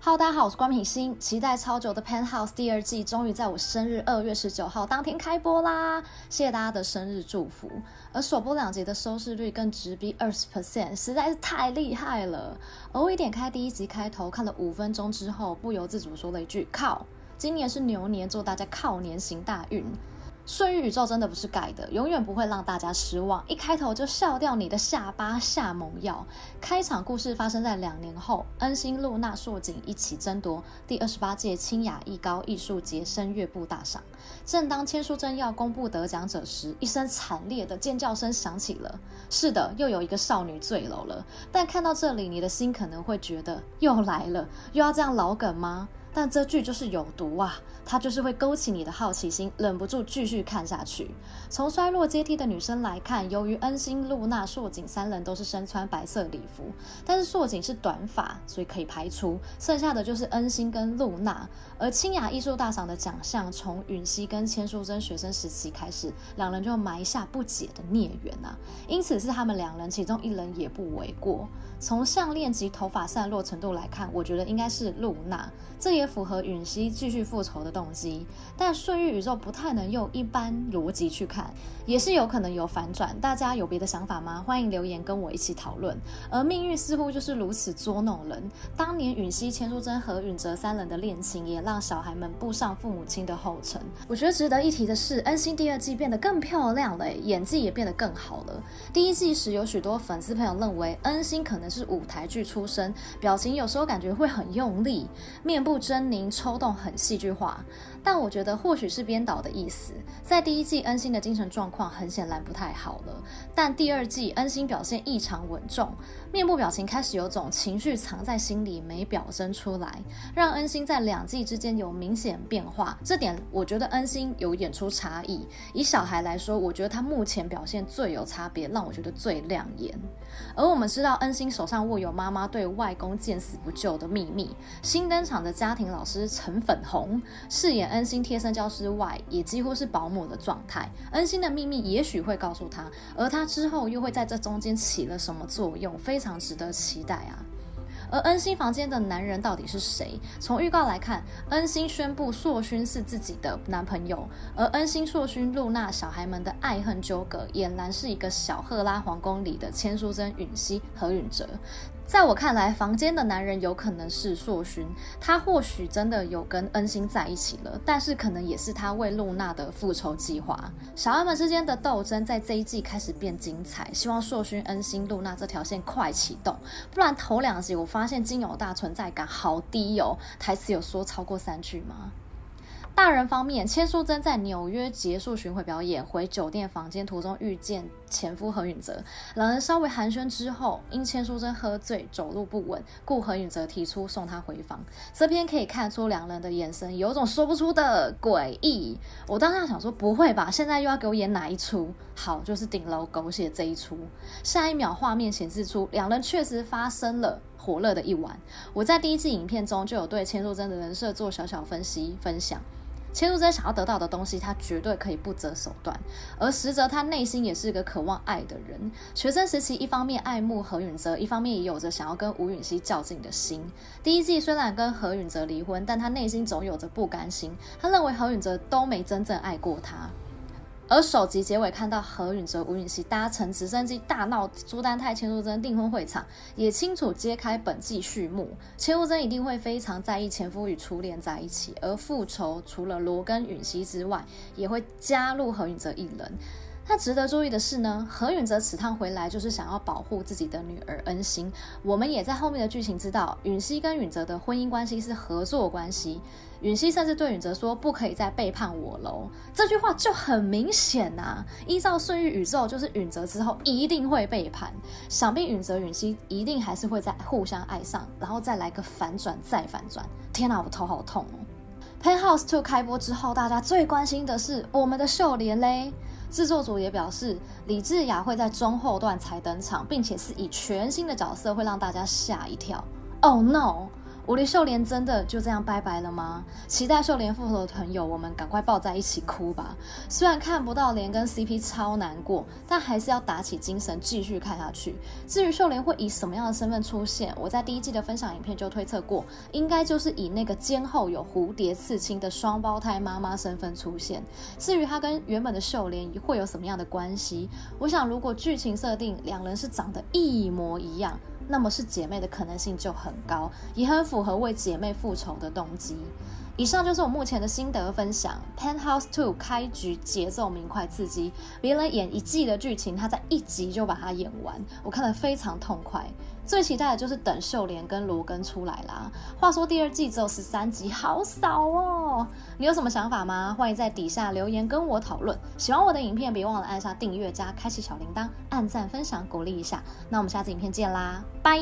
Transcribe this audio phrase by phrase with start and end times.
[0.00, 1.18] Hello，大家好，我是官品欣。
[1.18, 6.00] 期待超久的《Penthouse》第二季终于在我生日二月十九号当天开播啦！
[6.30, 7.68] 谢谢大家的生日祝福。
[8.12, 12.56] 而首播两集的收视率更直逼二十 percent，实在是太厉害了。
[12.92, 17.04] 而我一点开第一集开头，看了五分钟之后，不由自主说了一句：“靠！
[17.36, 19.84] 今年是牛年，祝大家靠年行大运。”
[20.48, 23.44] 顺玉宇宙真的不是盖的，永远不会让大家失望。
[23.48, 26.24] 一开头就笑掉你的下巴，下猛药。
[26.58, 34.02] 开场故事发生在两年后，恩星、露娜、硕景一起争夺第二十八届清雅艺高艺术节声乐部大赏。
[34.46, 38.98] 正当千书真要公布得奖者时，一声惨烈的尖叫声响起了。
[39.28, 41.22] 是的，又有一个少女坠楼了。
[41.52, 45.90] 但看到这里，你的心可能会觉得又来了，又要这样老梗吗？
[46.18, 47.54] 但这剧就是有毒啊！
[47.86, 51.12] 它就是会勾起你的好奇心，忍不住继续看下去。
[51.48, 56.72] 从衰落阶梯的女生来看，由于恩星、露娜、硕景三人都是身穿白色礼服，
[57.06, 59.38] 但是硕景是短发，所以可以排除。
[59.60, 61.48] 剩下的就是恩星跟露娜。
[61.78, 68.58] 而清雅艺术大赏的奖项，从允熙跟千书珍学生时期开始，两人就埋下不解的孽缘啊！
[68.88, 71.48] 因此是他们两人其中一人也不为过。
[71.80, 75.48] 从项链及头发散落程度来看，我觉得应该是露娜。
[75.78, 81.52] 这也符合允熙继续复仇的动机，但顺玉宇宙不太能用一般逻辑去看，
[81.86, 83.14] 也是有可能有反转。
[83.20, 84.42] 大家有别的想法吗？
[84.46, 85.96] 欢迎留言跟我一起讨论。
[86.30, 88.50] 而命运似乎就是如此捉弄人。
[88.76, 93.80] 当年允熙、千书真和允哲三人的恋情，也让小孩们步上父母亲的后尘。
[94.08, 98.62] 我觉得值得一提的是，恩星第二季变得更漂亮了，演技也变得更好了。
[98.92, 105.06] 第一季时有许多粉丝朋友认为恩星可能是舞台剧出身，表情有时候感觉会很用力，
[105.42, 107.64] 面部狰狞抽动很戏剧化，
[108.04, 109.94] 但我觉得或许是编导的意思。
[110.22, 113.22] 在第一季，恩星的精神状况很显然不太好了，
[113.54, 115.90] 但第二季恩星表现异常稳重，
[116.30, 120.02] 面部表情开始有种情绪藏在心里没表征出来，
[120.34, 122.98] 让恩星在两季之间有明显变化。
[123.02, 125.48] 这点我觉得恩星有演出差异。
[125.72, 129.98] 以小孩来说，我觉得他目前表现最有差别，让我觉得最亮眼。
[130.54, 134.54] 而我们知道，恩星手上握有妈妈对外公见死不救的秘密。
[134.82, 140.90] 新登场的家庭老师陈粉红饰演恩心贴身教师外，也几乎是保姆的状态。
[141.12, 142.84] 恩心的秘密也许会告诉他，
[143.16, 147.38] 而他之后又会在这中间起了什么作用，非常值得期待啊！
[148.10, 150.18] 而恩心房间的男人到底是谁？
[150.40, 161.46] 从预告来看，恩心宣布硕勋是自己的男朋友，而恩心、硕勋、露娜小孩们的爱恨纠葛，俨然是一个小赫拉皇宫里的千书珍、允熙和允哲。
[162.08, 164.88] 在我看来，房间的男人有可能是硕勋，
[165.20, 170.72] 他或许真的有跟恩星在一起了，但是可能也是他为露娜的复仇计划。
[170.96, 176.56] 小孩们之间的斗争在这一季开始变精彩，希望硕勋、恩星、露娜这条线快启动，
[176.90, 182.10] 不然头两集我发现金友大存在感好低哦，台词有说超过三句吗？
[182.94, 189.02] 大人方面，千书珍在纽约结束巡回表演，回酒店房间途中遇见前夫何允哲，
[189.34, 194.84] 两人稍微寒暄之后，因千书珍喝醉走路不稳，故何允哲提出送她回房。
[195.14, 198.98] 这边可以看出两人的眼神有种说不出的诡异。
[199.26, 201.94] 我当时想说，不会吧，现在又要给我演哪一出？
[202.14, 203.96] 好，就是顶楼狗血这一出。
[204.42, 208.40] 下一秒，画面显示出两人确实发生了火热的一晚。
[208.72, 212.58] 我在第一季影片中就有对千书真的人设做小小分析分享。
[213.10, 215.98] 千书真想要得到的东西，他绝对可以不择手段。
[216.38, 218.92] 而实则他内心也是个渴望爱的人。
[219.14, 223.64] 学生时期，一方面爱慕何允哲，一方面也有着想要跟吴允熙较劲的心。
[224.02, 227.56] 第一季虽然跟何允哲离婚，但他内心总有着不甘心。
[227.80, 230.10] 他认为何允哲都没真正爱过他。
[230.90, 236.24] 而首集结尾看到何允哲、吴允熙搭乘直升机大闹朱丹泰、千书真订婚会场，
[236.56, 238.48] 也清楚揭开本季序幕。
[238.78, 244.24] 千夫真一定会非常在意前夫与初恋在一起，而复仇除了罗跟允熙之外，
[244.56, 246.32] 也会加入何允哲一人。
[246.90, 251.52] 那值得注意的是呢，何允哲此趟回来就是想要保护自己的女儿恩星。
[251.82, 256.18] 我们也在后面的剧情知道，允熙跟允哲的婚姻关系是合作关系。
[256.62, 261.46] 允熙甚至对允哲说：“不可以再背叛我喽。”这句话就很明显呐、啊。
[261.66, 264.72] 依照顺玉宇宙，就是允哲之后一定会背叛。
[265.10, 270.04] 想必允哲、允熙一定还是会再互相爱上，然后再来个反转再反转。
[270.32, 271.36] 天哪，我头好痛哦！
[272.04, 275.92] 《Penthouse 2》开播之后，大家最关心的是我们的秀莲嘞。
[276.30, 282.82] 制作组也表示，李智雅会在中后段才登场，并且是以全新的角色，会让大家吓一跳。
[283.20, 283.88] Oh no！
[284.28, 286.44] 我离秀莲真的就这样拜拜了吗？
[286.66, 289.74] 期待秀莲复活的朋友，我们赶快抱在一起哭吧！
[290.06, 294.94] 虽然看不到莲跟 CP 超难过，但还是要打起精神继续看下去。
[295.26, 304.22] 至于秀莲会以什么样的身份出现，我在第一季的分享影片就推测过，应该就是以那个肩后有蝴蝶刺青的双胞胎妈妈身份出现。
[304.58, 307.48] 至于她跟原本的秀莲会有什么样的关系，
[307.78, 311.18] 我想如果剧情设定两人是长得一模一样。
[311.48, 315.96] 那么是姐妹的可能性就很高，也很符合为姐妹复仇的动机。
[316.56, 318.34] 以上就是我目前的心得分享。
[318.58, 326.04] Penthouse Two 开局节奏明快刺激，别人演一季的剧情，他在一集就把它演完，我看得非常痛快。
[326.44, 329.08] 最期待的就是等秀莲跟罗根出来啦。
[329.38, 331.97] 话说第二季只有十三集，好少哦
[332.56, 333.54] 你有什么想法吗？
[333.58, 335.38] 欢迎在底下留言跟我讨论。
[335.56, 339.82] 喜欢我的影片，别忘了按下订阅加开启小铃铛，按赞分享鼓励一下。
[340.08, 341.58] 那我们下次影片见啦，拜。